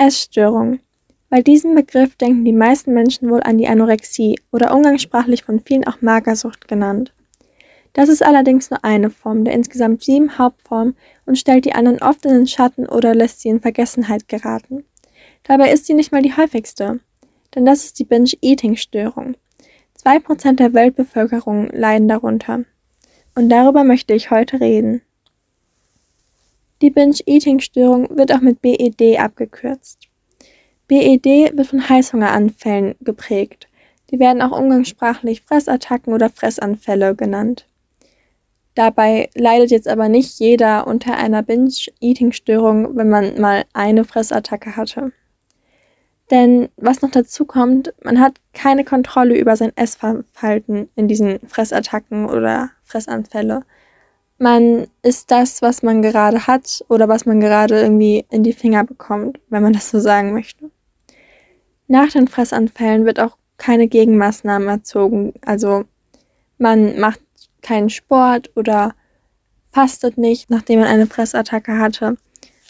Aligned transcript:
Essstörung. 0.00 0.80
Bei 1.28 1.42
diesem 1.42 1.74
Begriff 1.74 2.16
denken 2.16 2.46
die 2.46 2.54
meisten 2.54 2.94
Menschen 2.94 3.28
wohl 3.28 3.42
an 3.42 3.58
die 3.58 3.68
Anorexie 3.68 4.40
oder 4.50 4.74
umgangssprachlich 4.74 5.44
von 5.44 5.60
vielen 5.60 5.86
auch 5.86 6.00
Magersucht 6.00 6.68
genannt. 6.68 7.12
Das 7.92 8.08
ist 8.08 8.24
allerdings 8.24 8.70
nur 8.70 8.82
eine 8.82 9.10
Form 9.10 9.44
der 9.44 9.52
insgesamt 9.52 10.02
sieben 10.02 10.38
Hauptformen 10.38 10.96
und 11.26 11.36
stellt 11.36 11.66
die 11.66 11.74
anderen 11.74 12.00
oft 12.00 12.24
in 12.24 12.32
den 12.32 12.46
Schatten 12.46 12.88
oder 12.88 13.14
lässt 13.14 13.42
sie 13.42 13.50
in 13.50 13.60
Vergessenheit 13.60 14.26
geraten. 14.26 14.84
Dabei 15.42 15.70
ist 15.70 15.84
sie 15.84 15.94
nicht 15.94 16.12
mal 16.12 16.22
die 16.22 16.34
häufigste, 16.34 17.00
denn 17.54 17.66
das 17.66 17.84
ist 17.84 17.98
die 17.98 18.06
Binge-Eating-Störung. 18.06 19.34
Zwei 19.94 20.18
Prozent 20.18 20.60
der 20.60 20.72
Weltbevölkerung 20.72 21.68
leiden 21.72 22.08
darunter. 22.08 22.64
Und 23.34 23.50
darüber 23.50 23.84
möchte 23.84 24.14
ich 24.14 24.30
heute 24.30 24.60
reden. 24.60 25.02
Die 26.82 26.90
Binge-Eating-Störung 26.90 28.16
wird 28.16 28.32
auch 28.32 28.40
mit 28.40 28.62
BED 28.62 29.18
abgekürzt. 29.18 30.08
BED 30.88 31.56
wird 31.56 31.66
von 31.66 31.88
Heißhungeranfällen 31.88 32.94
geprägt. 33.00 33.68
Die 34.10 34.18
werden 34.18 34.42
auch 34.42 34.58
umgangssprachlich 34.58 35.42
Fressattacken 35.42 36.12
oder 36.12 36.30
Fressanfälle 36.30 37.14
genannt. 37.14 37.66
Dabei 38.74 39.28
leidet 39.34 39.70
jetzt 39.70 39.88
aber 39.88 40.08
nicht 40.08 40.38
jeder 40.40 40.86
unter 40.86 41.16
einer 41.16 41.42
Binge-Eating-Störung, 41.42 42.96
wenn 42.96 43.10
man 43.10 43.38
mal 43.40 43.64
eine 43.72 44.04
Fressattacke 44.04 44.74
hatte. 44.76 45.12
Denn 46.30 46.68
was 46.76 47.02
noch 47.02 47.10
dazu 47.10 47.44
kommt, 47.44 47.92
man 48.02 48.20
hat 48.20 48.40
keine 48.52 48.84
Kontrolle 48.84 49.36
über 49.36 49.56
sein 49.56 49.72
Essverhalten 49.76 50.88
in 50.94 51.08
diesen 51.08 51.40
Fressattacken 51.40 52.26
oder 52.26 52.70
Fressanfälle. 52.84 53.64
Man 54.42 54.86
isst 55.02 55.30
das, 55.30 55.60
was 55.60 55.82
man 55.82 56.00
gerade 56.00 56.46
hat 56.46 56.82
oder 56.88 57.08
was 57.08 57.26
man 57.26 57.40
gerade 57.40 57.78
irgendwie 57.78 58.24
in 58.30 58.42
die 58.42 58.54
Finger 58.54 58.84
bekommt, 58.84 59.38
wenn 59.50 59.62
man 59.62 59.74
das 59.74 59.90
so 59.90 60.00
sagen 60.00 60.32
möchte. 60.32 60.70
Nach 61.88 62.08
den 62.08 62.26
Fressanfällen 62.26 63.04
wird 63.04 63.20
auch 63.20 63.36
keine 63.58 63.86
Gegenmaßnahmen 63.86 64.66
erzogen. 64.66 65.34
Also 65.44 65.84
man 66.56 66.98
macht 66.98 67.20
keinen 67.60 67.90
Sport 67.90 68.50
oder 68.56 68.94
fastet 69.72 70.16
nicht, 70.16 70.48
nachdem 70.48 70.80
man 70.80 70.88
eine 70.88 71.06
Fressattacke 71.06 71.76
hatte. 71.76 72.16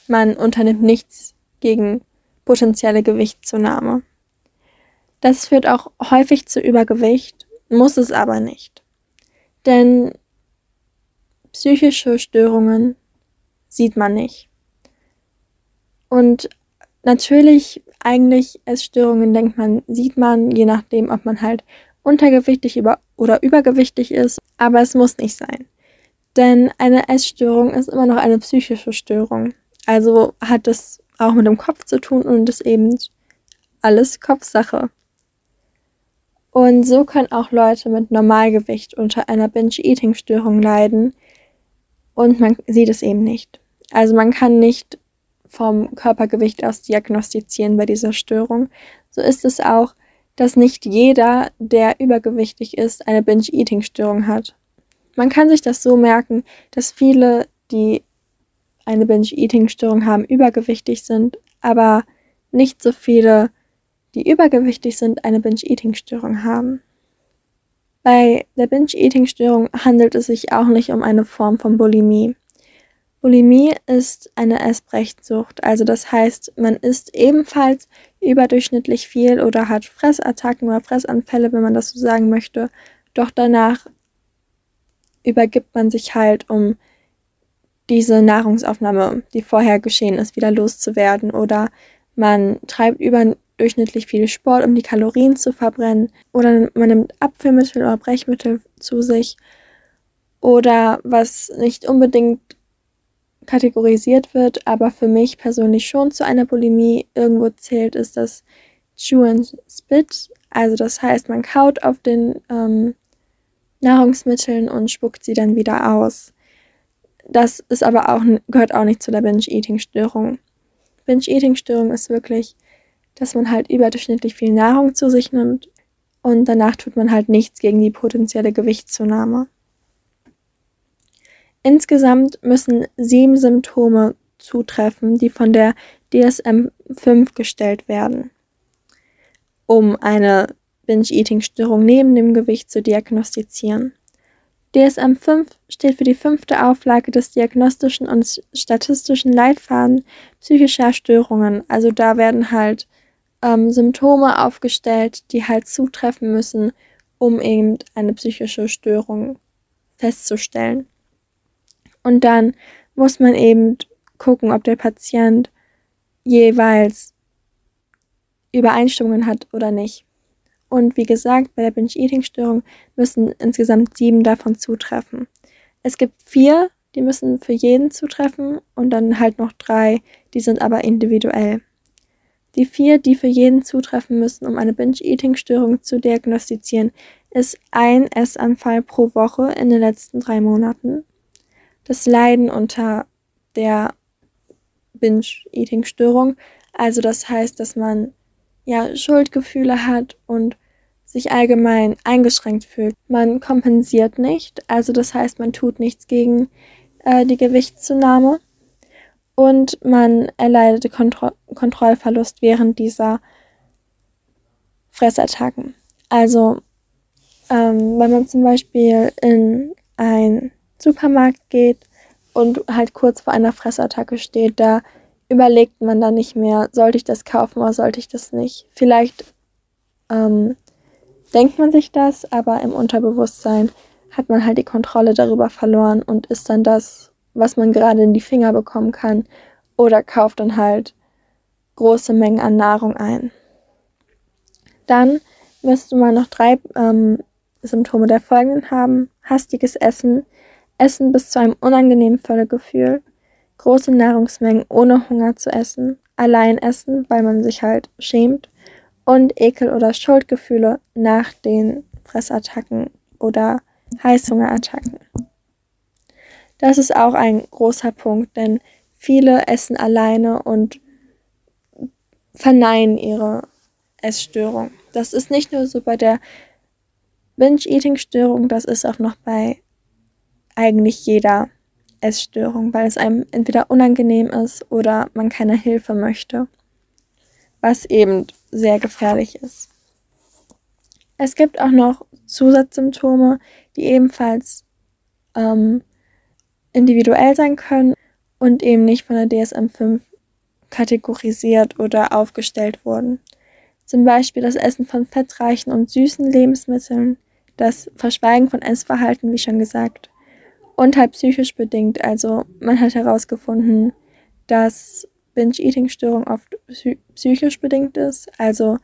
Man 0.08 0.34
unternimmt 0.34 0.82
nichts 0.82 1.36
gegen 1.60 2.00
potenzielle 2.44 3.04
Gewichtszunahme. 3.04 4.02
Das 5.20 5.46
führt 5.46 5.68
auch 5.68 5.92
häufig 6.02 6.46
zu 6.46 6.58
Übergewicht, 6.58 7.46
muss 7.68 7.96
es 7.96 8.10
aber 8.10 8.40
nicht. 8.40 8.82
Denn 9.66 10.14
psychische 11.52 12.18
Störungen 12.18 12.96
sieht 13.68 13.96
man 13.96 14.14
nicht. 14.14 14.48
Und 16.08 16.48
natürlich, 17.02 17.82
eigentlich 18.02 18.60
Essstörungen 18.64 19.32
denkt 19.32 19.56
man, 19.56 19.82
sieht 19.86 20.16
man, 20.16 20.50
je 20.50 20.64
nachdem, 20.64 21.10
ob 21.10 21.24
man 21.24 21.40
halt 21.40 21.64
untergewichtig 22.02 22.76
über 22.76 22.98
oder 23.16 23.42
übergewichtig 23.42 24.12
ist, 24.12 24.38
aber 24.56 24.80
es 24.80 24.94
muss 24.94 25.18
nicht 25.18 25.36
sein. 25.36 25.66
Denn 26.36 26.70
eine 26.78 27.08
Essstörung 27.08 27.70
ist 27.70 27.88
immer 27.88 28.06
noch 28.06 28.16
eine 28.16 28.38
psychische 28.38 28.92
Störung. 28.92 29.54
Also 29.86 30.34
hat 30.40 30.66
es 30.68 31.00
auch 31.18 31.32
mit 31.34 31.46
dem 31.46 31.58
Kopf 31.58 31.84
zu 31.84 32.00
tun 32.00 32.22
und 32.22 32.48
ist 32.48 32.62
eben 32.62 32.96
alles 33.82 34.20
Kopfsache. 34.20 34.90
Und 36.50 36.84
so 36.84 37.04
können 37.04 37.30
auch 37.30 37.52
Leute 37.52 37.88
mit 37.88 38.10
Normalgewicht 38.10 38.94
unter 38.94 39.28
einer 39.28 39.48
Binge-Eating-Störung 39.48 40.60
leiden 40.60 41.14
und 42.14 42.40
man 42.40 42.56
sieht 42.66 42.88
es 42.88 43.02
eben 43.02 43.22
nicht. 43.22 43.60
Also 43.92 44.14
man 44.14 44.30
kann 44.30 44.58
nicht 44.58 44.98
vom 45.48 45.94
Körpergewicht 45.94 46.64
aus 46.64 46.82
diagnostizieren 46.82 47.76
bei 47.76 47.86
dieser 47.86 48.12
Störung. 48.12 48.68
So 49.10 49.20
ist 49.20 49.44
es 49.44 49.60
auch 49.60 49.94
dass 50.40 50.56
nicht 50.56 50.86
jeder, 50.86 51.50
der 51.58 52.00
übergewichtig 52.00 52.78
ist, 52.78 53.06
eine 53.06 53.22
Binge-Eating-Störung 53.22 54.26
hat. 54.26 54.56
Man 55.14 55.28
kann 55.28 55.50
sich 55.50 55.60
das 55.60 55.82
so 55.82 55.98
merken, 55.98 56.44
dass 56.70 56.92
viele, 56.92 57.46
die 57.70 58.02
eine 58.86 59.04
Binge-Eating-Störung 59.04 60.06
haben, 60.06 60.24
übergewichtig 60.24 61.02
sind, 61.02 61.38
aber 61.60 62.04
nicht 62.52 62.82
so 62.82 62.92
viele, 62.92 63.50
die 64.14 64.30
übergewichtig 64.30 64.96
sind, 64.96 65.26
eine 65.26 65.40
Binge-Eating-Störung 65.40 66.42
haben. 66.42 66.80
Bei 68.02 68.46
der 68.56 68.66
Binge-Eating-Störung 68.66 69.68
handelt 69.72 70.14
es 70.14 70.26
sich 70.26 70.52
auch 70.52 70.66
nicht 70.66 70.90
um 70.90 71.02
eine 71.02 71.24
Form 71.24 71.58
von 71.58 71.76
Bulimie. 71.76 72.34
Bulimie 73.20 73.74
ist 73.86 74.32
eine 74.34 74.60
Essbrechtsucht, 74.60 75.62
also 75.62 75.84
das 75.84 76.10
heißt, 76.10 76.54
man 76.56 76.76
isst 76.76 77.14
ebenfalls 77.14 77.86
überdurchschnittlich 78.22 79.08
viel 79.08 79.42
oder 79.42 79.68
hat 79.68 79.84
Fressattacken 79.84 80.68
oder 80.68 80.80
Fressanfälle, 80.80 81.52
wenn 81.52 81.60
man 81.60 81.74
das 81.74 81.90
so 81.90 82.00
sagen 82.00 82.30
möchte, 82.30 82.70
doch 83.12 83.30
danach 83.30 83.86
übergibt 85.22 85.74
man 85.74 85.90
sich 85.90 86.14
halt, 86.14 86.48
um 86.48 86.76
diese 87.90 88.22
Nahrungsaufnahme, 88.22 89.22
die 89.34 89.42
vorher 89.42 89.80
geschehen 89.80 90.14
ist, 90.14 90.36
wieder 90.36 90.50
loszuwerden 90.50 91.30
oder 91.30 91.68
man 92.14 92.58
treibt 92.66 93.00
überdurchschnittlich 93.60 94.06
viel 94.06 94.26
Sport, 94.26 94.64
um 94.64 94.74
die 94.74 94.82
Kalorien 94.82 95.36
zu 95.36 95.52
verbrennen 95.52 96.10
oder 96.32 96.70
man 96.74 96.88
nimmt 96.88 97.12
Abführmittel 97.20 97.82
oder 97.82 97.96
Brechmittel 97.96 98.60
zu 98.78 99.02
sich 99.02 99.36
oder 100.40 101.00
was 101.04 101.52
nicht 101.58 101.86
unbedingt 101.86 102.40
kategorisiert 103.46 104.32
wird, 104.32 104.66
aber 104.66 104.90
für 104.90 105.08
mich 105.08 105.36
persönlich 105.36 105.86
schon 105.88 106.10
zu 106.10 106.24
einer 106.24 106.46
Bulimie 106.46 107.06
irgendwo 107.14 107.50
zählt, 107.50 107.96
ist 107.96 108.16
das 108.16 108.44
Chew 108.96 109.24
and 109.24 109.56
Spit. 109.68 110.30
Also 110.50 110.76
das 110.76 111.02
heißt, 111.02 111.28
man 111.28 111.42
kaut 111.42 111.82
auf 111.82 111.98
den 111.98 112.40
ähm, 112.48 112.94
Nahrungsmitteln 113.80 114.68
und 114.68 114.90
spuckt 114.90 115.24
sie 115.24 115.34
dann 115.34 115.56
wieder 115.56 115.94
aus. 115.94 116.32
Das 117.28 117.60
ist 117.68 117.82
aber 117.82 118.08
auch, 118.08 118.22
gehört 118.48 118.74
auch 118.74 118.84
nicht 118.84 119.02
zu 119.02 119.10
der 119.10 119.22
Binge-Eating-Störung. 119.22 120.38
Binge-Eating-Störung 121.06 121.92
ist 121.92 122.08
wirklich, 122.08 122.56
dass 123.14 123.34
man 123.34 123.50
halt 123.50 123.70
überdurchschnittlich 123.70 124.34
viel 124.34 124.52
Nahrung 124.52 124.94
zu 124.94 125.10
sich 125.10 125.32
nimmt 125.32 125.68
und 126.22 126.44
danach 126.46 126.76
tut 126.76 126.96
man 126.96 127.10
halt 127.10 127.28
nichts 127.28 127.60
gegen 127.60 127.80
die 127.80 127.90
potenzielle 127.90 128.52
Gewichtszunahme. 128.52 129.48
Insgesamt 131.62 132.38
müssen 132.42 132.86
sieben 132.96 133.36
Symptome 133.36 134.14
zutreffen, 134.38 135.18
die 135.18 135.28
von 135.28 135.52
der 135.52 135.74
DSM-5 136.12 137.34
gestellt 137.34 137.88
werden, 137.88 138.30
um 139.66 139.96
eine 139.96 140.54
Binge-Eating-Störung 140.86 141.84
neben 141.84 142.14
dem 142.14 142.34
Gewicht 142.34 142.70
zu 142.70 142.82
diagnostizieren. 142.82 143.92
DSM-5 144.74 145.48
steht 145.68 145.96
für 145.96 146.04
die 146.04 146.14
fünfte 146.14 146.64
Auflage 146.64 147.10
des 147.10 147.32
diagnostischen 147.32 148.08
und 148.08 148.40
statistischen 148.54 149.32
Leitfaden 149.32 150.04
psychischer 150.40 150.92
Störungen. 150.92 151.64
Also 151.68 151.90
da 151.90 152.16
werden 152.16 152.50
halt 152.50 152.86
ähm, 153.42 153.70
Symptome 153.70 154.44
aufgestellt, 154.44 155.30
die 155.32 155.44
halt 155.44 155.66
zutreffen 155.66 156.32
müssen, 156.32 156.72
um 157.18 157.40
eben 157.40 157.78
eine 157.94 158.14
psychische 158.14 158.68
Störung 158.68 159.38
festzustellen. 159.96 160.86
Und 162.02 162.24
dann 162.24 162.54
muss 162.94 163.20
man 163.20 163.34
eben 163.34 163.76
gucken, 164.18 164.52
ob 164.52 164.64
der 164.64 164.76
Patient 164.76 165.50
jeweils 166.24 167.14
Übereinstimmungen 168.52 169.26
hat 169.26 169.46
oder 169.52 169.70
nicht. 169.70 170.04
Und 170.68 170.96
wie 170.96 171.04
gesagt, 171.04 171.54
bei 171.54 171.62
der 171.62 171.72
Binge-Eating-Störung 171.72 172.62
müssen 172.96 173.32
insgesamt 173.38 173.96
sieben 173.96 174.22
davon 174.22 174.56
zutreffen. 174.56 175.26
Es 175.82 175.98
gibt 175.98 176.14
vier, 176.24 176.70
die 176.94 177.02
müssen 177.02 177.38
für 177.38 177.52
jeden 177.52 177.90
zutreffen 177.90 178.60
und 178.74 178.90
dann 178.90 179.18
halt 179.18 179.38
noch 179.38 179.52
drei, 179.52 180.00
die 180.34 180.40
sind 180.40 180.62
aber 180.62 180.84
individuell. 180.84 181.62
Die 182.56 182.64
vier, 182.64 182.98
die 182.98 183.14
für 183.14 183.28
jeden 183.28 183.62
zutreffen 183.62 184.18
müssen, 184.18 184.46
um 184.46 184.58
eine 184.58 184.72
Binge-Eating-Störung 184.72 185.82
zu 185.82 186.00
diagnostizieren, 186.00 186.90
ist 187.30 187.58
ein 187.70 188.10
Essanfall 188.10 188.82
pro 188.82 189.14
Woche 189.14 189.52
in 189.52 189.70
den 189.70 189.80
letzten 189.80 190.20
drei 190.20 190.40
Monaten, 190.40 191.04
das 191.84 192.06
Leiden 192.06 192.50
unter 192.50 193.06
der 193.54 193.94
Binge-Eating-Störung. 194.94 196.36
Also 196.72 197.00
das 197.00 197.28
heißt, 197.28 197.60
dass 197.60 197.76
man 197.76 198.12
ja 198.64 198.96
Schuldgefühle 198.96 199.86
hat 199.86 200.16
und 200.26 200.56
sich 201.04 201.32
allgemein 201.32 201.96
eingeschränkt 202.04 202.64
fühlt. 202.64 202.94
Man 203.08 203.40
kompensiert 203.40 204.18
nicht, 204.18 204.68
also 204.68 204.92
das 204.92 205.14
heißt, 205.14 205.38
man 205.38 205.52
tut 205.52 205.80
nichts 205.80 206.06
gegen 206.06 206.48
äh, 207.04 207.26
die 207.26 207.36
Gewichtszunahme 207.36 208.38
und 209.34 209.84
man 209.84 210.30
erleidet 210.36 210.92
Kontro 210.92 211.32
Kontrollverlust 211.54 212.42
während 212.42 212.78
dieser 212.78 213.20
Fressattacken. 214.90 215.74
Also 216.08 216.60
ähm, 217.48 217.98
wenn 217.98 218.10
man 218.10 218.28
zum 218.28 218.42
Beispiel 218.42 219.12
in 219.22 219.74
ein 219.96 220.52
Supermarkt 220.78 221.40
geht 221.50 221.78
und 222.32 222.60
halt 222.70 222.94
kurz 222.94 223.20
vor 223.20 223.32
einer 223.32 223.52
Fressattacke 223.52 224.18
steht, 224.18 224.60
da 224.60 224.82
überlegt 225.28 225.80
man 225.80 226.00
dann 226.00 226.14
nicht 226.14 226.36
mehr, 226.36 226.68
sollte 226.72 226.96
ich 226.96 227.04
das 227.04 227.24
kaufen 227.24 227.60
oder 227.60 227.72
sollte 227.72 228.00
ich 228.00 228.08
das 228.08 228.32
nicht. 228.32 228.66
Vielleicht 228.72 229.32
ähm, 230.10 230.56
denkt 231.32 231.58
man 231.58 231.70
sich 231.72 231.92
das, 231.92 232.30
aber 232.32 232.60
im 232.60 232.72
Unterbewusstsein 232.72 233.70
hat 234.10 234.28
man 234.28 234.44
halt 234.44 234.58
die 234.58 234.64
Kontrolle 234.64 235.14
darüber 235.14 235.50
verloren 235.50 236.02
und 236.02 236.26
ist 236.26 236.50
dann 236.50 236.64
das, 236.64 237.12
was 237.34 237.56
man 237.56 237.72
gerade 237.72 238.02
in 238.02 238.12
die 238.12 238.20
Finger 238.20 238.52
bekommen 238.52 238.90
kann 238.90 239.24
oder 239.76 240.02
kauft 240.02 240.40
dann 240.40 240.56
halt 240.56 240.94
große 241.80 242.12
Mengen 242.12 242.40
an 242.40 242.56
Nahrung 242.56 242.94
ein. 242.94 243.30
Dann 244.86 245.18
müsste 245.62 245.96
man 245.96 246.14
noch 246.14 246.26
drei 246.26 246.58
ähm, 246.76 247.20
Symptome 247.62 248.06
der 248.06 248.20
folgenden 248.20 248.70
haben. 248.70 249.08
Hastiges 249.22 249.76
Essen, 249.76 250.26
Essen 250.76 251.10
bis 251.10 251.30
zu 251.30 251.40
einem 251.40 251.56
unangenehmen 251.58 252.18
Völlegefühl, 252.18 253.02
große 253.56 253.92
Nahrungsmengen 253.92 254.66
ohne 254.68 255.08
Hunger 255.08 255.36
zu 255.36 255.48
essen, 255.50 255.98
allein 256.16 256.58
essen, 256.58 257.06
weil 257.08 257.22
man 257.22 257.42
sich 257.42 257.62
halt 257.62 257.88
schämt 257.98 258.50
und 259.06 259.40
Ekel- 259.40 259.72
oder 259.72 259.94
Schuldgefühle 259.94 260.80
nach 260.94 261.32
den 261.32 261.84
Fressattacken 262.04 262.90
oder 263.18 263.60
Heißhungerattacken. 264.02 264.98
Das 266.58 266.76
ist 266.76 266.94
auch 266.94 267.14
ein 267.14 267.42
großer 267.50 267.92
Punkt, 267.92 268.36
denn 268.36 268.60
viele 268.98 269.46
essen 269.46 269.78
alleine 269.78 270.42
und 270.42 270.78
verneinen 272.40 272.96
ihre 272.96 273.42
Essstörung. 274.00 274.70
Das 274.92 275.12
ist 275.12 275.30
nicht 275.30 275.52
nur 275.52 275.66
so 275.66 275.82
bei 275.82 275.96
der 275.96 276.20
Binge-Eating-Störung, 277.36 278.48
das 278.48 278.64
ist 278.64 278.86
auch 278.86 278.98
noch 278.98 279.16
bei 279.16 279.58
eigentlich 280.54 281.04
jeder 281.04 281.48
Essstörung, 282.00 282.72
weil 282.72 282.86
es 282.86 282.96
einem 282.96 283.26
entweder 283.30 283.70
unangenehm 283.70 284.28
ist 284.28 284.70
oder 284.72 285.10
man 285.12 285.28
keine 285.28 285.54
Hilfe 285.54 285.94
möchte, 285.94 286.48
was 287.60 287.84
eben 287.84 288.26
sehr 288.50 288.80
gefährlich 288.80 289.36
ist. 289.36 289.68
Es 291.18 291.34
gibt 291.34 291.60
auch 291.60 291.70
noch 291.70 292.06
Zusatzsymptome, 292.24 293.38
die 293.76 293.84
ebenfalls 293.84 294.64
ähm, 295.34 295.82
individuell 296.72 297.36
sein 297.36 297.56
können 297.56 297.94
und 298.38 298.62
eben 298.62 298.86
nicht 298.86 299.04
von 299.04 299.16
der 299.16 299.26
DSM-5 299.26 300.00
kategorisiert 300.70 301.78
oder 301.78 302.12
aufgestellt 302.12 302.84
wurden. 302.84 303.20
Zum 303.84 304.04
Beispiel 304.04 304.42
das 304.42 304.54
Essen 304.56 304.86
von 304.86 305.04
fettreichen 305.04 305.72
und 305.72 305.90
süßen 305.90 306.30
Lebensmitteln, 306.30 307.16
das 307.56 307.90
Verschweigen 307.96 308.48
von 308.48 308.62
Essverhalten, 308.62 309.32
wie 309.32 309.38
schon 309.38 309.58
gesagt, 309.58 310.10
und 310.76 310.96
halt 310.96 311.12
psychisch 311.12 311.54
bedingt. 311.54 312.02
Also 312.02 312.44
man 312.60 312.80
hat 312.80 312.94
herausgefunden, 312.94 313.92
dass 314.46 315.06
Binge-Eating-Störung 315.34 316.26
oft 316.26 316.56
psychisch 317.14 317.60
bedingt 317.60 317.96
ist. 317.96 318.30
Also 318.38 318.78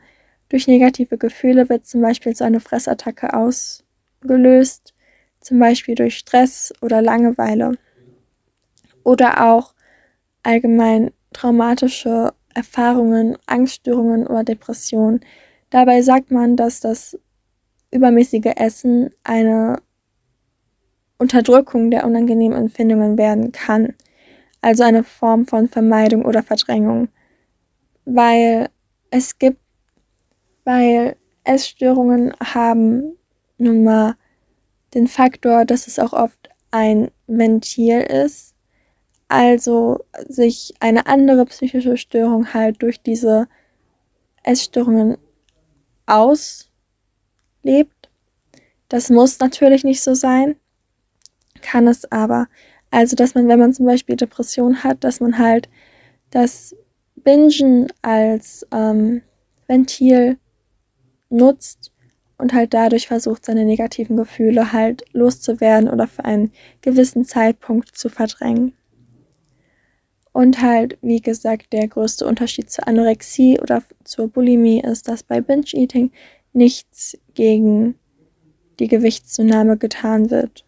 durch 0.49 0.67
negative 0.67 1.17
Gefühle 1.17 1.69
wird 1.69 1.85
zum 1.85 2.01
Beispiel 2.01 2.35
so 2.35 2.43
eine 2.43 2.59
Fressattacke 2.59 3.33
ausgelöst, 3.33 4.93
zum 5.39 5.59
Beispiel 5.59 5.95
durch 5.95 6.17
Stress 6.17 6.73
oder 6.81 7.01
Langeweile. 7.01 7.73
Oder 9.03 9.49
auch 9.49 9.73
allgemein 10.43 11.11
traumatische 11.33 12.33
Erfahrungen, 12.53 13.37
Angststörungen 13.45 14.25
oder 14.27 14.43
Depressionen. 14.43 15.21
Dabei 15.69 16.01
sagt 16.01 16.31
man, 16.31 16.55
dass 16.55 16.79
das 16.79 17.17
übermäßige 17.91 18.53
Essen 18.55 19.11
eine 19.23 19.79
Unterdrückung 21.17 21.91
der 21.91 22.05
unangenehmen 22.05 22.57
Empfindungen 22.57 23.17
werden 23.17 23.51
kann, 23.51 23.95
also 24.61 24.83
eine 24.83 25.03
Form 25.03 25.45
von 25.45 25.67
Vermeidung 25.67 26.25
oder 26.25 26.43
Verdrängung, 26.43 27.09
weil 28.05 28.69
es 29.09 29.37
gibt, 29.39 29.59
weil 30.63 31.15
Essstörungen 31.43 32.33
haben 32.39 33.17
nun 33.57 33.83
mal 33.83 34.15
den 34.93 35.07
Faktor, 35.07 35.65
dass 35.65 35.87
es 35.87 35.99
auch 35.99 36.13
oft 36.13 36.49
ein 36.71 37.09
Ventil 37.27 38.01
ist, 38.01 38.55
also 39.27 39.99
sich 40.27 40.73
eine 40.79 41.07
andere 41.07 41.45
psychische 41.45 41.97
Störung 41.97 42.53
halt 42.53 42.81
durch 42.81 43.01
diese 43.01 43.47
Essstörungen 44.43 45.17
auslebt. 46.05 46.69
Das 48.89 49.09
muss 49.09 49.39
natürlich 49.39 49.83
nicht 49.83 50.01
so 50.01 50.13
sein, 50.13 50.55
kann 51.61 51.87
es 51.87 52.09
aber. 52.11 52.47
Also, 52.89 53.15
dass 53.17 53.35
man, 53.35 53.49
wenn 53.49 53.59
man 53.59 53.73
zum 53.73 53.85
Beispiel 53.85 54.15
Depression 54.15 54.83
hat, 54.83 55.03
dass 55.03 55.19
man 55.19 55.37
halt 55.37 55.67
das 56.29 56.73
Bingen 57.15 57.91
als 58.01 58.65
ähm, 58.71 59.21
Ventil 59.67 60.37
nutzt 61.29 61.91
und 62.37 62.53
halt 62.53 62.73
dadurch 62.73 63.07
versucht, 63.07 63.45
seine 63.45 63.65
negativen 63.65 64.15
Gefühle 64.15 64.71
halt 64.71 65.03
loszuwerden 65.11 65.89
oder 65.89 66.07
für 66.07 66.23
einen 66.23 66.53
gewissen 66.81 67.25
Zeitpunkt 67.25 67.97
zu 67.97 68.07
verdrängen. 68.07 68.76
Und 70.37 70.61
halt, 70.61 70.99
wie 71.01 71.19
gesagt, 71.19 71.73
der 71.73 71.87
größte 71.87 72.23
Unterschied 72.23 72.69
zur 72.69 72.87
Anorexie 72.87 73.59
oder 73.59 73.81
zur 74.03 74.27
Bulimie 74.27 74.79
ist, 74.81 75.07
dass 75.07 75.23
bei 75.23 75.41
Binge-Eating 75.41 76.11
nichts 76.53 77.17
gegen 77.33 77.95
die 78.77 78.87
Gewichtszunahme 78.87 79.77
getan 79.77 80.29
wird. 80.29 80.63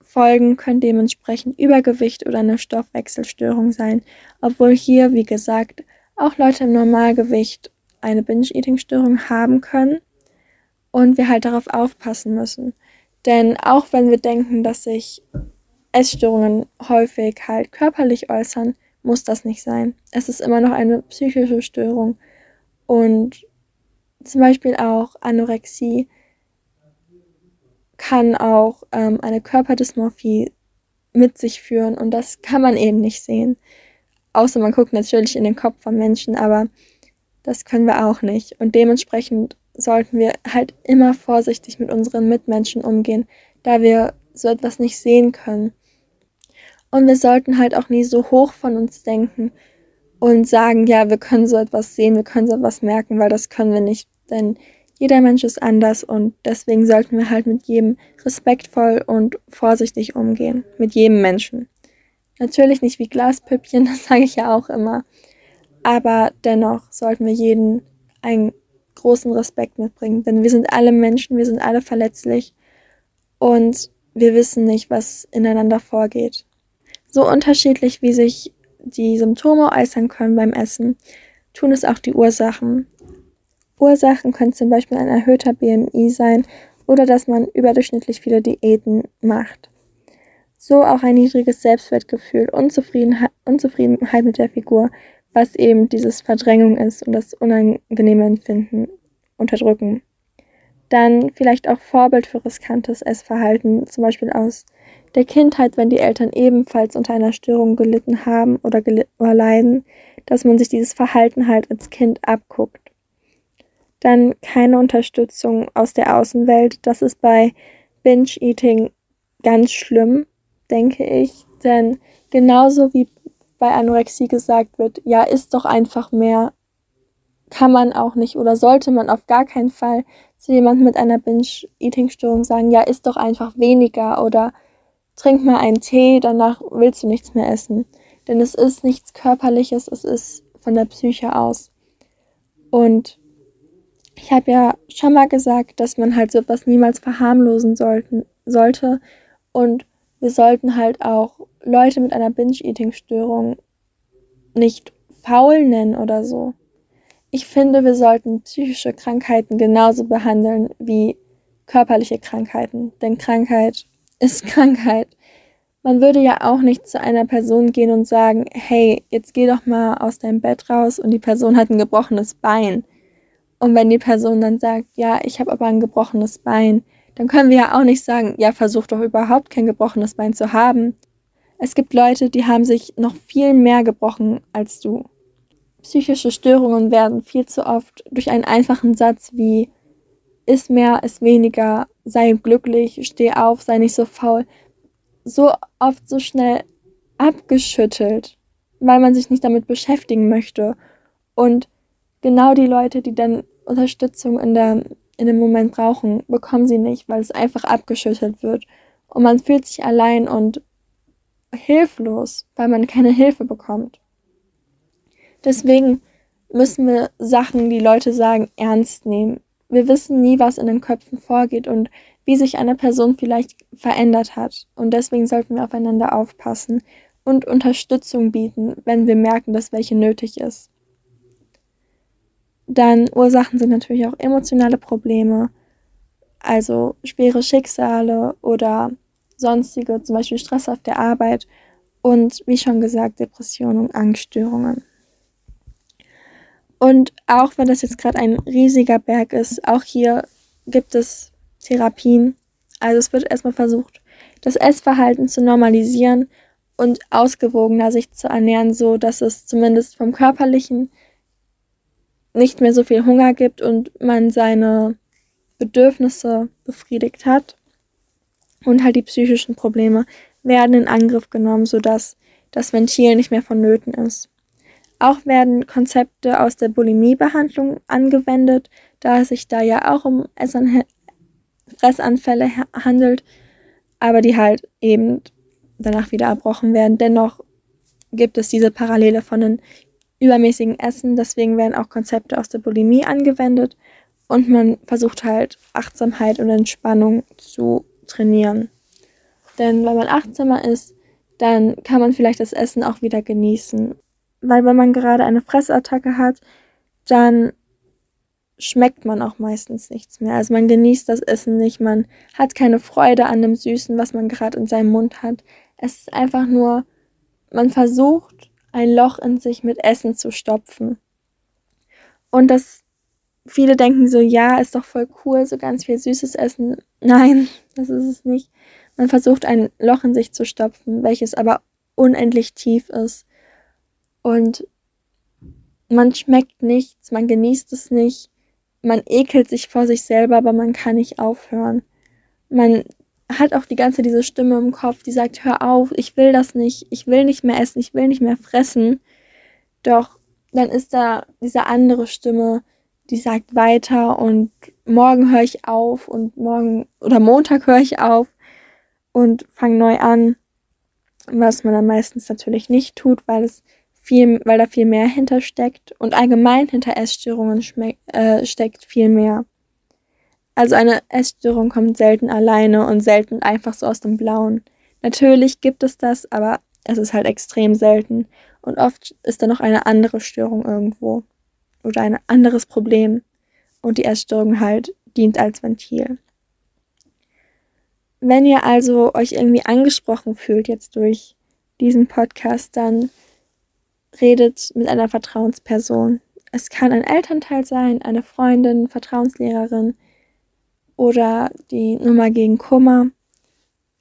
Folgen 0.00 0.56
können 0.56 0.80
dementsprechend 0.80 1.56
Übergewicht 1.56 2.26
oder 2.26 2.40
eine 2.40 2.58
Stoffwechselstörung 2.58 3.70
sein, 3.70 4.02
obwohl 4.40 4.74
hier, 4.74 5.12
wie 5.12 5.22
gesagt, 5.22 5.84
auch 6.16 6.36
Leute 6.36 6.64
im 6.64 6.72
Normalgewicht 6.72 7.70
eine 8.00 8.24
Binge-Eating-Störung 8.24 9.30
haben 9.30 9.60
können 9.60 10.00
und 10.90 11.16
wir 11.16 11.28
halt 11.28 11.44
darauf 11.44 11.68
aufpassen 11.68 12.34
müssen. 12.34 12.74
Denn 13.24 13.56
auch 13.56 13.92
wenn 13.92 14.10
wir 14.10 14.18
denken, 14.18 14.64
dass 14.64 14.82
sich 14.82 15.22
Essstörungen 15.92 16.66
häufig 16.88 17.36
halt 17.46 17.72
körperlich 17.72 18.30
äußern, 18.30 18.74
muss 19.02 19.24
das 19.24 19.44
nicht 19.44 19.62
sein. 19.62 19.94
Es 20.12 20.28
ist 20.28 20.40
immer 20.40 20.60
noch 20.60 20.72
eine 20.72 21.02
psychische 21.02 21.62
Störung 21.62 22.18
und 22.86 23.46
zum 24.24 24.40
Beispiel 24.40 24.76
auch 24.76 25.14
Anorexie 25.20 26.08
kann 27.96 28.36
auch 28.36 28.82
ähm, 28.92 29.20
eine 29.22 29.40
Körperdysmorphie 29.40 30.52
mit 31.12 31.38
sich 31.38 31.60
führen 31.60 31.96
und 31.96 32.10
das 32.10 32.42
kann 32.42 32.62
man 32.62 32.76
eben 32.76 33.00
nicht 33.00 33.22
sehen. 33.22 33.56
Außer 34.32 34.60
man 34.60 34.72
guckt 34.72 34.92
natürlich 34.92 35.36
in 35.36 35.44
den 35.44 35.56
Kopf 35.56 35.82
von 35.82 35.96
Menschen, 35.96 36.36
aber 36.36 36.66
das 37.42 37.64
können 37.64 37.86
wir 37.86 38.06
auch 38.06 38.22
nicht. 38.22 38.60
Und 38.60 38.74
dementsprechend 38.74 39.56
sollten 39.74 40.18
wir 40.18 40.32
halt 40.46 40.74
immer 40.84 41.14
vorsichtig 41.14 41.78
mit 41.78 41.90
unseren 41.90 42.28
Mitmenschen 42.28 42.82
umgehen, 42.84 43.26
da 43.62 43.80
wir 43.80 44.14
so 44.38 44.48
etwas 44.48 44.78
nicht 44.78 44.98
sehen 44.98 45.32
können. 45.32 45.72
Und 46.90 47.06
wir 47.06 47.16
sollten 47.16 47.58
halt 47.58 47.74
auch 47.74 47.88
nie 47.88 48.04
so 48.04 48.30
hoch 48.30 48.52
von 48.52 48.76
uns 48.76 49.02
denken 49.02 49.52
und 50.18 50.48
sagen, 50.48 50.86
ja, 50.86 51.08
wir 51.10 51.18
können 51.18 51.46
so 51.46 51.56
etwas 51.56 51.94
sehen, 51.94 52.16
wir 52.16 52.24
können 52.24 52.48
so 52.48 52.56
etwas 52.56 52.82
merken, 52.82 53.18
weil 53.18 53.28
das 53.28 53.48
können 53.48 53.72
wir 53.72 53.80
nicht. 53.80 54.08
Denn 54.30 54.56
jeder 54.98 55.20
Mensch 55.20 55.44
ist 55.44 55.62
anders 55.62 56.02
und 56.02 56.34
deswegen 56.44 56.86
sollten 56.86 57.18
wir 57.18 57.30
halt 57.30 57.46
mit 57.46 57.66
jedem 57.66 57.96
respektvoll 58.24 59.02
und 59.06 59.38
vorsichtig 59.48 60.16
umgehen. 60.16 60.64
Mit 60.78 60.94
jedem 60.94 61.20
Menschen. 61.20 61.68
Natürlich 62.38 62.82
nicht 62.82 62.98
wie 62.98 63.08
Glaspüppchen, 63.08 63.84
das 63.86 64.06
sage 64.06 64.22
ich 64.24 64.36
ja 64.36 64.54
auch 64.54 64.68
immer. 64.68 65.04
Aber 65.82 66.32
dennoch 66.44 66.90
sollten 66.90 67.26
wir 67.26 67.32
jeden 67.32 67.82
einen 68.22 68.52
großen 68.96 69.32
Respekt 69.32 69.78
mitbringen. 69.78 70.24
Denn 70.24 70.42
wir 70.42 70.50
sind 70.50 70.72
alle 70.72 70.90
Menschen, 70.90 71.36
wir 71.36 71.46
sind 71.46 71.60
alle 71.60 71.80
verletzlich 71.80 72.54
und 73.38 73.90
wir 74.20 74.34
wissen 74.34 74.64
nicht, 74.64 74.90
was 74.90 75.26
ineinander 75.30 75.80
vorgeht. 75.80 76.44
So 77.06 77.28
unterschiedlich 77.28 78.02
wie 78.02 78.12
sich 78.12 78.52
die 78.78 79.18
Symptome 79.18 79.70
äußern 79.72 80.08
können 80.08 80.36
beim 80.36 80.52
Essen, 80.52 80.96
tun 81.52 81.72
es 81.72 81.84
auch 81.84 81.98
die 81.98 82.14
Ursachen. 82.14 82.86
Ursachen 83.78 84.32
können 84.32 84.52
zum 84.52 84.70
Beispiel 84.70 84.98
ein 84.98 85.08
erhöhter 85.08 85.52
BMI 85.52 86.10
sein 86.10 86.46
oder 86.86 87.06
dass 87.06 87.28
man 87.28 87.46
überdurchschnittlich 87.46 88.20
viele 88.20 88.42
Diäten 88.42 89.04
macht. 89.20 89.70
So 90.56 90.82
auch 90.82 91.02
ein 91.02 91.14
niedriges 91.14 91.62
Selbstwertgefühl, 91.62 92.48
Unzufriedenheit, 92.50 93.30
Unzufriedenheit 93.44 94.24
mit 94.24 94.38
der 94.38 94.48
Figur, 94.48 94.90
was 95.32 95.54
eben 95.54 95.88
dieses 95.88 96.20
Verdrängung 96.20 96.76
ist 96.76 97.06
und 97.06 97.12
das 97.12 97.34
unangenehme 97.34 98.26
Empfinden 98.26 98.88
unterdrücken. 99.36 100.02
Dann 100.88 101.30
vielleicht 101.30 101.68
auch 101.68 101.78
Vorbild 101.78 102.26
für 102.26 102.44
riskantes 102.44 103.02
Essverhalten, 103.02 103.86
zum 103.86 104.02
Beispiel 104.02 104.30
aus 104.30 104.64
der 105.14 105.24
Kindheit, 105.24 105.76
wenn 105.76 105.90
die 105.90 105.98
Eltern 105.98 106.30
ebenfalls 106.32 106.96
unter 106.96 107.14
einer 107.14 107.32
Störung 107.32 107.76
gelitten 107.76 108.26
haben 108.26 108.56
oder, 108.62 108.82
oder 109.18 109.34
leiden, 109.34 109.84
dass 110.26 110.44
man 110.44 110.58
sich 110.58 110.68
dieses 110.68 110.92
Verhalten 110.92 111.46
halt 111.46 111.70
als 111.70 111.90
Kind 111.90 112.20
abguckt. 112.22 112.92
Dann 114.00 114.34
keine 114.42 114.78
Unterstützung 114.78 115.68
aus 115.74 115.92
der 115.92 116.16
Außenwelt. 116.16 116.86
Das 116.86 117.02
ist 117.02 117.20
bei 117.20 117.52
Binge-Eating 118.02 118.90
ganz 119.42 119.72
schlimm, 119.72 120.26
denke 120.70 121.04
ich. 121.04 121.46
Denn 121.64 121.98
genauso 122.30 122.92
wie 122.94 123.08
bei 123.58 123.70
Anorexie 123.72 124.28
gesagt 124.28 124.78
wird, 124.78 125.00
ja, 125.04 125.24
isst 125.24 125.52
doch 125.54 125.64
einfach 125.64 126.12
mehr, 126.12 126.52
kann 127.50 127.72
man 127.72 127.92
auch 127.92 128.14
nicht 128.14 128.36
oder 128.36 128.56
sollte 128.56 128.90
man 128.90 129.10
auf 129.10 129.26
gar 129.26 129.44
keinen 129.44 129.70
Fall 129.70 130.04
zu 130.36 130.52
jemandem 130.52 130.84
mit 130.84 130.96
einer 130.96 131.18
Binge-Eating-Störung 131.18 132.44
sagen, 132.44 132.70
ja, 132.70 132.82
isst 132.82 133.06
doch 133.06 133.16
einfach 133.16 133.58
weniger 133.58 134.24
oder 134.24 134.52
trink 135.16 135.44
mal 135.44 135.58
einen 135.58 135.80
Tee, 135.80 136.20
danach 136.20 136.62
willst 136.70 137.02
du 137.02 137.08
nichts 137.08 137.34
mehr 137.34 137.50
essen. 137.50 137.86
Denn 138.28 138.40
es 138.40 138.54
ist 138.54 138.84
nichts 138.84 139.14
Körperliches, 139.14 139.88
es 139.88 140.04
ist 140.04 140.44
von 140.60 140.74
der 140.74 140.84
Psyche 140.84 141.34
aus. 141.34 141.72
Und 142.70 143.18
ich 144.16 144.32
habe 144.32 144.50
ja 144.50 144.74
schon 144.88 145.12
mal 145.12 145.28
gesagt, 145.28 145.80
dass 145.80 145.96
man 145.96 146.14
halt 146.14 146.32
so 146.32 146.38
etwas 146.38 146.66
niemals 146.66 146.98
verharmlosen 146.98 147.76
sollten, 147.76 148.26
sollte. 148.44 149.00
Und 149.52 149.86
wir 150.20 150.30
sollten 150.30 150.76
halt 150.76 151.02
auch 151.02 151.40
Leute 151.62 152.00
mit 152.00 152.12
einer 152.12 152.30
Binge-Eating-Störung 152.30 153.56
nicht 154.54 154.92
faul 155.22 155.64
nennen 155.64 155.96
oder 155.96 156.24
so. 156.24 156.54
Ich 157.30 157.46
finde, 157.46 157.84
wir 157.84 157.94
sollten 157.94 158.40
psychische 158.40 158.94
Krankheiten 158.94 159.58
genauso 159.58 160.04
behandeln 160.04 160.70
wie 160.78 161.16
körperliche 161.66 162.18
Krankheiten. 162.18 162.92
Denn 163.02 163.18
Krankheit 163.18 163.84
ist 164.18 164.46
Krankheit. 164.46 165.08
Man 165.82 166.00
würde 166.00 166.20
ja 166.20 166.38
auch 166.40 166.60
nicht 166.60 166.86
zu 166.88 167.00
einer 167.00 167.26
Person 167.26 167.72
gehen 167.72 167.90
und 167.90 168.06
sagen, 168.06 168.46
hey, 168.52 169.04
jetzt 169.10 169.34
geh 169.34 169.46
doch 169.46 169.66
mal 169.66 169.94
aus 169.98 170.18
deinem 170.18 170.40
Bett 170.40 170.68
raus 170.70 170.98
und 170.98 171.10
die 171.10 171.18
Person 171.18 171.56
hat 171.56 171.70
ein 171.70 171.78
gebrochenes 171.78 172.34
Bein. 172.34 172.84
Und 173.58 173.74
wenn 173.74 173.90
die 173.90 173.98
Person 173.98 174.40
dann 174.40 174.58
sagt, 174.58 174.86
ja, 174.94 175.20
ich 175.22 175.38
habe 175.38 175.52
aber 175.52 175.66
ein 175.66 175.80
gebrochenes 175.80 176.38
Bein, 176.38 176.82
dann 177.14 177.28
können 177.28 177.50
wir 177.50 177.56
ja 177.58 177.78
auch 177.78 177.84
nicht 177.84 178.04
sagen, 178.04 178.34
ja, 178.38 178.52
versuch 178.52 178.86
doch 178.86 179.00
überhaupt 179.00 179.50
kein 179.50 179.66
gebrochenes 179.66 180.14
Bein 180.14 180.32
zu 180.32 180.52
haben. 180.52 180.96
Es 181.58 181.74
gibt 181.74 181.92
Leute, 181.92 182.30
die 182.30 182.46
haben 182.46 182.64
sich 182.64 182.94
noch 182.96 183.14
viel 183.14 183.52
mehr 183.52 183.82
gebrochen 183.82 184.40
als 184.52 184.80
du. 184.80 185.04
Psychische 185.82 186.30
Störungen 186.30 186.90
werden 186.90 187.22
viel 187.22 187.46
zu 187.46 187.64
oft 187.64 188.04
durch 188.10 188.30
einen 188.30 188.44
einfachen 188.44 188.94
Satz 188.94 189.30
wie 189.32 189.70
iss 190.46 190.68
mehr, 190.70 191.02
iss 191.04 191.20
weniger, 191.20 191.86
sei 192.04 192.32
glücklich, 192.32 192.98
steh 193.06 193.32
auf, 193.32 193.62
sei 193.62 193.78
nicht 193.78 193.94
so 193.94 194.04
faul, 194.04 194.46
so 195.24 195.52
oft 195.78 196.08
so 196.08 196.18
schnell 196.18 196.64
abgeschüttelt, 197.18 198.38
weil 198.80 198.98
man 199.00 199.14
sich 199.14 199.30
nicht 199.30 199.44
damit 199.44 199.66
beschäftigen 199.66 200.28
möchte. 200.28 200.76
Und 201.34 201.68
genau 202.22 202.54
die 202.54 202.66
Leute, 202.66 203.02
die 203.02 203.14
dann 203.14 203.44
Unterstützung 203.64 204.40
in, 204.40 204.54
der, 204.54 204.84
in 205.16 205.26
dem 205.26 205.38
Moment 205.38 205.72
brauchen, 205.72 206.22
bekommen 206.26 206.66
sie 206.66 206.78
nicht, 206.78 207.08
weil 207.08 207.20
es 207.20 207.30
einfach 207.30 207.64
abgeschüttelt 207.64 208.42
wird. 208.42 208.64
Und 209.08 209.22
man 209.22 209.38
fühlt 209.38 209.66
sich 209.66 209.84
allein 209.84 210.28
und 210.28 210.62
hilflos, 211.54 212.46
weil 212.56 212.68
man 212.68 212.86
keine 212.86 213.10
Hilfe 213.10 213.44
bekommt. 213.44 214.00
Deswegen 215.44 216.02
müssen 216.52 216.86
wir 216.86 217.10
Sachen, 217.18 217.70
die 217.70 217.80
Leute 217.80 218.12
sagen, 218.12 218.50
ernst 218.56 219.06
nehmen. 219.06 219.40
Wir 219.68 219.86
wissen 219.86 220.20
nie, 220.20 220.38
was 220.38 220.58
in 220.58 220.66
den 220.66 220.80
Köpfen 220.80 221.18
vorgeht 221.18 221.68
und 221.68 221.90
wie 222.24 222.36
sich 222.36 222.58
eine 222.58 222.74
Person 222.74 223.16
vielleicht 223.18 223.56
verändert 223.74 224.36
hat. 224.36 224.66
Und 224.74 224.90
deswegen 224.90 225.26
sollten 225.26 225.56
wir 225.56 225.64
aufeinander 225.64 226.14
aufpassen 226.14 226.82
und 227.24 227.46
Unterstützung 227.46 228.32
bieten, 228.32 228.74
wenn 228.84 229.06
wir 229.06 229.16
merken, 229.16 229.52
dass 229.52 229.72
welche 229.72 229.94
nötig 229.94 230.40
ist. 230.40 230.70
Dann 232.66 233.08
Ursachen 233.14 233.58
sind 233.58 233.70
natürlich 233.70 234.06
auch 234.06 234.14
emotionale 234.18 234.78
Probleme, 234.78 235.50
also 236.38 236.96
schwere 237.04 237.42
Schicksale 237.42 238.36
oder 238.42 238.90
sonstige, 239.36 240.02
zum 240.02 240.16
Beispiel 240.16 240.38
Stress 240.38 240.68
auf 240.68 240.78
der 240.80 240.98
Arbeit 240.98 241.46
und 242.02 242.42
wie 242.46 242.58
schon 242.58 242.80
gesagt, 242.80 243.20
Depressionen 243.20 243.80
und 243.80 243.94
Angststörungen. 243.94 244.84
Und 246.78 247.12
auch 247.26 247.52
wenn 247.56 247.66
das 247.66 247.82
jetzt 247.82 247.98
gerade 247.98 248.18
ein 248.18 248.38
riesiger 248.40 248.98
Berg 248.98 249.32
ist, 249.32 249.66
auch 249.66 249.82
hier 249.82 250.22
gibt 250.66 250.94
es 250.94 251.32
Therapien. 251.60 252.36
Also 252.80 252.98
es 252.98 253.12
wird 253.12 253.30
erstmal 253.30 253.52
versucht, 253.52 254.00
das 254.40 254.56
Essverhalten 254.56 255.28
zu 255.28 255.42
normalisieren 255.42 256.28
und 256.76 257.00
ausgewogener 257.10 257.90
sich 257.90 258.12
zu 258.12 258.28
ernähren, 258.28 258.72
so 258.72 258.96
dass 258.96 259.20
es 259.20 259.46
zumindest 259.46 259.96
vom 259.96 260.12
körperlichen 260.12 260.90
nicht 262.34 262.60
mehr 262.60 262.72
so 262.72 262.84
viel 262.84 263.04
Hunger 263.04 263.34
gibt 263.34 263.60
und 263.60 263.90
man 264.00 264.30
seine 264.30 264.96
Bedürfnisse 265.58 266.48
befriedigt 266.64 267.26
hat. 267.26 267.56
Und 268.64 268.82
halt 268.82 268.96
die 268.96 269.02
psychischen 269.02 269.54
Probleme 269.54 270.04
werden 270.42 270.74
in 270.74 270.88
Angriff 270.88 271.30
genommen, 271.30 271.66
sodass 271.66 272.16
das 272.50 272.72
Ventil 272.72 273.16
nicht 273.16 273.30
mehr 273.30 273.42
vonnöten 273.42 273.94
ist. 273.94 274.30
Auch 274.98 275.24
werden 275.26 275.66
Konzepte 275.66 276.40
aus 276.40 276.56
der 276.56 276.68
Bulimiebehandlung 276.68 277.80
angewendet, 277.86 278.68
da 279.00 279.20
es 279.20 279.28
sich 279.28 279.46
da 279.46 279.62
ja 279.62 279.94
auch 279.94 280.04
um 280.04 280.26
Fressanfälle 281.76 282.50
handelt, 282.72 283.22
aber 284.00 284.20
die 284.20 284.36
halt 284.36 284.68
eben 284.80 285.22
danach 285.78 286.10
wieder 286.10 286.26
erbrochen 286.26 286.74
werden. 286.74 286.98
Dennoch 286.98 287.40
gibt 288.12 288.38
es 288.38 288.48
diese 288.48 288.70
Parallele 288.70 289.22
von 289.22 289.40
den 289.40 289.62
übermäßigen 290.20 290.78
Essen. 290.78 291.16
Deswegen 291.16 291.56
werden 291.56 291.74
auch 291.74 291.88
Konzepte 291.88 292.38
aus 292.38 292.48
der 292.48 292.58
Bulimie 292.58 293.04
angewendet 293.04 293.76
und 294.26 294.48
man 294.48 294.78
versucht 294.84 295.24
halt 295.24 295.58
Achtsamkeit 295.72 296.38
und 296.38 296.50
Entspannung 296.50 297.22
zu 297.36 297.84
trainieren. 298.06 298.70
Denn 299.58 299.84
wenn 299.84 299.96
man 299.96 300.08
achtsamer 300.08 300.64
ist, 300.64 300.94
dann 301.38 301.76
kann 301.84 302.00
man 302.00 302.12
vielleicht 302.12 302.40
das 302.40 302.52
Essen 302.52 302.82
auch 302.82 303.00
wieder 303.02 303.22
genießen. 303.22 303.94
Weil 304.40 304.64
wenn 304.64 304.76
man 304.76 304.92
gerade 304.92 305.24
eine 305.24 305.40
Fressattacke 305.40 306.16
hat, 306.16 306.40
dann 307.06 307.52
schmeckt 308.58 309.04
man 309.04 309.22
auch 309.22 309.38
meistens 309.38 309.90
nichts 309.90 310.20
mehr. 310.20 310.34
Also 310.34 310.52
man 310.52 310.68
genießt 310.68 311.08
das 311.08 311.20
Essen 311.20 311.56
nicht, 311.56 311.80
man 311.80 312.06
hat 312.34 312.54
keine 312.54 312.80
Freude 312.80 313.26
an 313.26 313.42
dem 313.42 313.54
Süßen, 313.54 313.96
was 313.96 314.12
man 314.12 314.28
gerade 314.28 314.58
in 314.58 314.66
seinem 314.66 314.90
Mund 314.90 315.22
hat. 315.22 315.44
Es 315.76 315.98
ist 315.98 316.12
einfach 316.12 316.46
nur, 316.46 316.84
man 317.52 317.70
versucht 317.70 318.50
ein 318.72 318.90
Loch 318.90 319.18
in 319.18 319.38
sich 319.38 319.62
mit 319.62 319.82
Essen 319.84 320.14
zu 320.14 320.30
stopfen. 320.30 320.98
Und 322.30 322.48
das 322.48 322.84
viele 323.46 323.76
denken 323.76 324.08
so, 324.08 324.20
ja, 324.20 324.58
ist 324.58 324.74
doch 324.74 324.84
voll 324.84 325.08
cool, 325.24 325.46
so 325.46 325.56
ganz 325.56 325.84
viel 325.84 325.98
süßes 325.98 326.34
Essen. 326.34 326.76
Nein, 327.00 327.48
das 327.74 327.88
ist 327.88 328.04
es 328.04 328.24
nicht. 328.24 328.50
Man 328.96 329.08
versucht 329.08 329.44
ein 329.46 329.70
Loch 329.78 330.04
in 330.04 330.14
sich 330.14 330.32
zu 330.32 330.44
stopfen, 330.44 331.02
welches 331.02 331.34
aber 331.34 331.62
unendlich 331.94 332.54
tief 332.54 332.88
ist. 332.90 333.26
Und 334.28 334.66
man 335.88 336.14
schmeckt 336.14 336.62
nichts, 336.62 337.12
man 337.12 337.28
genießt 337.28 337.72
es 337.72 337.90
nicht, 337.90 338.30
man 338.82 339.00
ekelt 339.06 339.48
sich 339.48 339.68
vor 339.68 339.86
sich 339.86 340.02
selber, 340.02 340.36
aber 340.36 340.52
man 340.52 340.74
kann 340.74 340.96
nicht 340.96 341.18
aufhören. 341.18 341.80
Man 342.50 342.84
hat 343.32 343.54
auch 343.54 343.64
die 343.64 343.74
ganze 343.74 344.02
diese 344.02 344.22
Stimme 344.22 344.58
im 344.58 344.70
Kopf, 344.70 345.02
die 345.02 345.12
sagt, 345.12 345.46
hör 345.46 345.62
auf, 345.62 345.92
ich 345.96 346.18
will 346.18 346.34
das 346.34 346.54
nicht, 346.54 346.88
ich 346.90 347.06
will 347.06 347.24
nicht 347.24 347.42
mehr 347.42 347.58
essen, 347.58 347.78
ich 347.78 347.94
will 347.94 348.06
nicht 348.06 348.20
mehr 348.20 348.36
fressen. 348.36 349.00
Doch 349.82 350.18
dann 350.52 350.68
ist 350.68 350.92
da 350.92 351.24
diese 351.40 351.64
andere 351.64 352.06
Stimme, 352.06 352.62
die 353.08 353.16
sagt 353.16 353.54
weiter 353.54 354.18
und 354.18 354.52
morgen 354.84 355.32
höre 355.32 355.42
ich 355.42 355.66
auf 355.66 356.06
und 356.06 356.36
morgen 356.36 356.86
oder 357.00 357.18
Montag 357.18 357.66
höre 357.66 357.78
ich 357.78 357.98
auf 357.98 358.28
und 359.12 359.46
fange 359.54 359.78
neu 359.78 359.96
an. 359.96 360.36
Was 361.32 361.64
man 361.64 361.72
dann 361.72 361.86
meistens 361.86 362.28
natürlich 362.28 362.68
nicht 362.68 362.94
tut, 362.94 363.26
weil 363.26 363.44
es 363.44 363.62
viel, 364.08 364.40
weil 364.46 364.56
da 364.56 364.66
viel 364.66 364.86
mehr 364.86 365.06
hintersteckt 365.06 365.94
und 365.98 366.14
allgemein 366.14 366.66
hinter 366.66 366.96
Essstörungen 366.96 367.62
äh, 368.06 368.46
steckt 368.46 368.86
viel 368.86 369.10
mehr. 369.10 369.44
Also 370.54 370.76
eine 370.76 371.02
Essstörung 371.10 371.68
kommt 371.68 371.98
selten 371.98 372.30
alleine 372.30 372.86
und 372.86 373.00
selten 373.00 373.42
einfach 373.42 373.74
so 373.74 373.86
aus 373.86 374.00
dem 374.00 374.16
Blauen. 374.16 374.64
Natürlich 375.02 375.60
gibt 375.60 375.82
es 375.82 375.98
das, 375.98 376.32
aber 376.32 376.60
es 376.84 376.96
ist 376.96 377.12
halt 377.12 377.26
extrem 377.26 377.74
selten. 377.74 378.26
Und 378.62 378.78
oft 378.78 379.14
ist 379.24 379.42
da 379.42 379.46
noch 379.46 379.60
eine 379.60 379.84
andere 379.84 380.20
Störung 380.20 380.64
irgendwo. 380.64 381.22
Oder 381.84 382.00
ein 382.00 382.18
anderes 382.28 382.64
Problem. 382.64 383.22
Und 383.82 383.98
die 383.98 384.06
Essstörung 384.06 384.58
halt 384.58 384.94
dient 385.18 385.38
als 385.38 385.62
Ventil. 385.62 386.16
Wenn 388.20 388.46
ihr 388.46 388.64
also 388.64 389.12
euch 389.12 389.32
irgendwie 389.32 389.66
angesprochen 389.66 390.34
fühlt 390.34 390.66
jetzt 390.66 390.96
durch 390.96 391.36
diesen 391.78 392.06
Podcast, 392.06 392.74
dann 392.74 393.10
redet 394.20 394.72
mit 394.74 394.88
einer 394.88 395.08
Vertrauensperson. 395.08 396.20
Es 396.52 396.70
kann 396.70 396.92
ein 396.92 397.04
Elternteil 397.04 397.64
sein, 397.64 398.02
eine 398.02 398.22
Freundin, 398.22 398.88
Vertrauenslehrerin, 398.88 399.94
oder 400.98 401.50
die 401.70 401.96
Nummer 401.96 402.30
gegen 402.30 402.58
Kummer. 402.58 403.06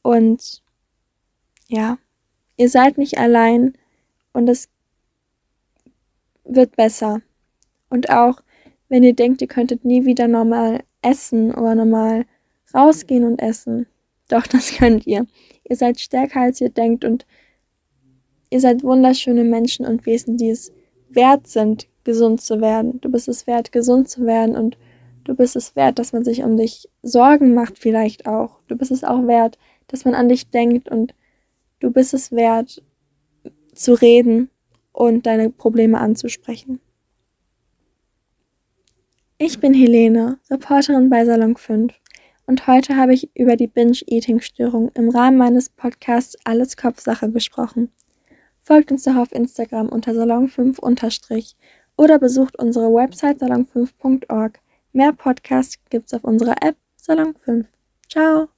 Und 0.01 0.63
ja, 1.67 1.97
ihr 2.57 2.69
seid 2.69 2.97
nicht 2.97 3.17
allein 3.17 3.77
und 4.33 4.49
es 4.49 4.67
wird 6.43 6.75
besser. 6.75 7.21
Und 7.89 8.09
auch 8.09 8.41
wenn 8.89 9.03
ihr 9.03 9.13
denkt, 9.13 9.41
ihr 9.41 9.47
könntet 9.47 9.85
nie 9.85 10.05
wieder 10.05 10.27
normal 10.27 10.83
essen 11.01 11.53
oder 11.53 11.75
normal 11.75 12.25
rausgehen 12.73 13.23
und 13.23 13.39
essen, 13.39 13.85
doch 14.27 14.47
das 14.47 14.71
könnt 14.71 15.05
ihr. 15.05 15.27
Ihr 15.69 15.75
seid 15.75 15.99
stärker 15.99 16.41
als 16.41 16.59
ihr 16.61 16.69
denkt 16.69 17.05
und 17.05 17.25
Ihr 18.49 18.59
seid 18.61 18.83
wunderschöne 18.83 19.43
Menschen 19.43 19.85
und 19.85 20.05
Wesen, 20.05 20.37
die 20.37 20.49
es 20.49 20.71
wert 21.09 21.47
sind, 21.47 21.87
gesund 22.03 22.41
zu 22.41 22.61
werden. 22.61 23.01
Du 23.01 23.11
bist 23.11 23.27
es 23.27 23.47
wert, 23.47 23.71
gesund 23.71 24.09
zu 24.09 24.25
werden 24.25 24.55
und 24.55 24.77
du 25.25 25.35
bist 25.35 25.55
es 25.55 25.75
wert, 25.75 25.99
dass 25.99 26.13
man 26.13 26.23
sich 26.23 26.43
um 26.43 26.55
dich 26.55 26.87
Sorgen 27.01 27.53
macht 27.53 27.77
vielleicht 27.77 28.25
auch. 28.25 28.59
Du 28.67 28.77
bist 28.77 28.91
es 28.91 29.03
auch 29.03 29.27
wert, 29.27 29.57
dass 29.87 30.05
man 30.05 30.15
an 30.15 30.29
dich 30.29 30.49
denkt 30.49 30.89
und 30.89 31.13
du 31.79 31.91
bist 31.91 32.13
es 32.13 32.31
wert, 32.31 32.81
zu 33.73 33.93
reden 33.93 34.49
und 34.91 35.25
deine 35.25 35.49
Probleme 35.49 35.99
anzusprechen. 35.99 36.79
Ich 39.37 39.59
bin 39.59 39.73
Helene, 39.73 40.39
Reporterin 40.49 41.09
bei 41.09 41.23
Salon 41.25 41.55
5 41.55 41.93
und 42.47 42.65
heute 42.65 42.95
habe 42.95 43.13
ich 43.13 43.29
über 43.35 43.55
die 43.55 43.67
Binge-Eating-Störung 43.67 44.89
im 44.95 45.09
Rahmen 45.09 45.37
meines 45.37 45.69
Podcasts 45.69 46.35
Alles 46.43 46.75
Kopfsache 46.75 47.29
gesprochen. 47.29 47.91
Folgt 48.67 48.91
uns 48.91 49.03
doch 49.03 49.15
auf 49.15 49.31
Instagram 49.31 49.87
unter 49.87 50.11
Salon5 50.11 50.77
unterstrich 50.81 51.55
oder 51.95 52.19
besucht 52.19 52.59
unsere 52.59 52.93
Website 52.93 53.41
salon5.org. 53.41 54.59
Mehr 54.91 55.13
Podcasts 55.13 55.79
gibt's 55.89 56.13
auf 56.13 56.25
unserer 56.25 56.61
App 56.61 56.75
Salon 56.97 57.33
5. 57.33 57.65
Ciao! 58.09 58.49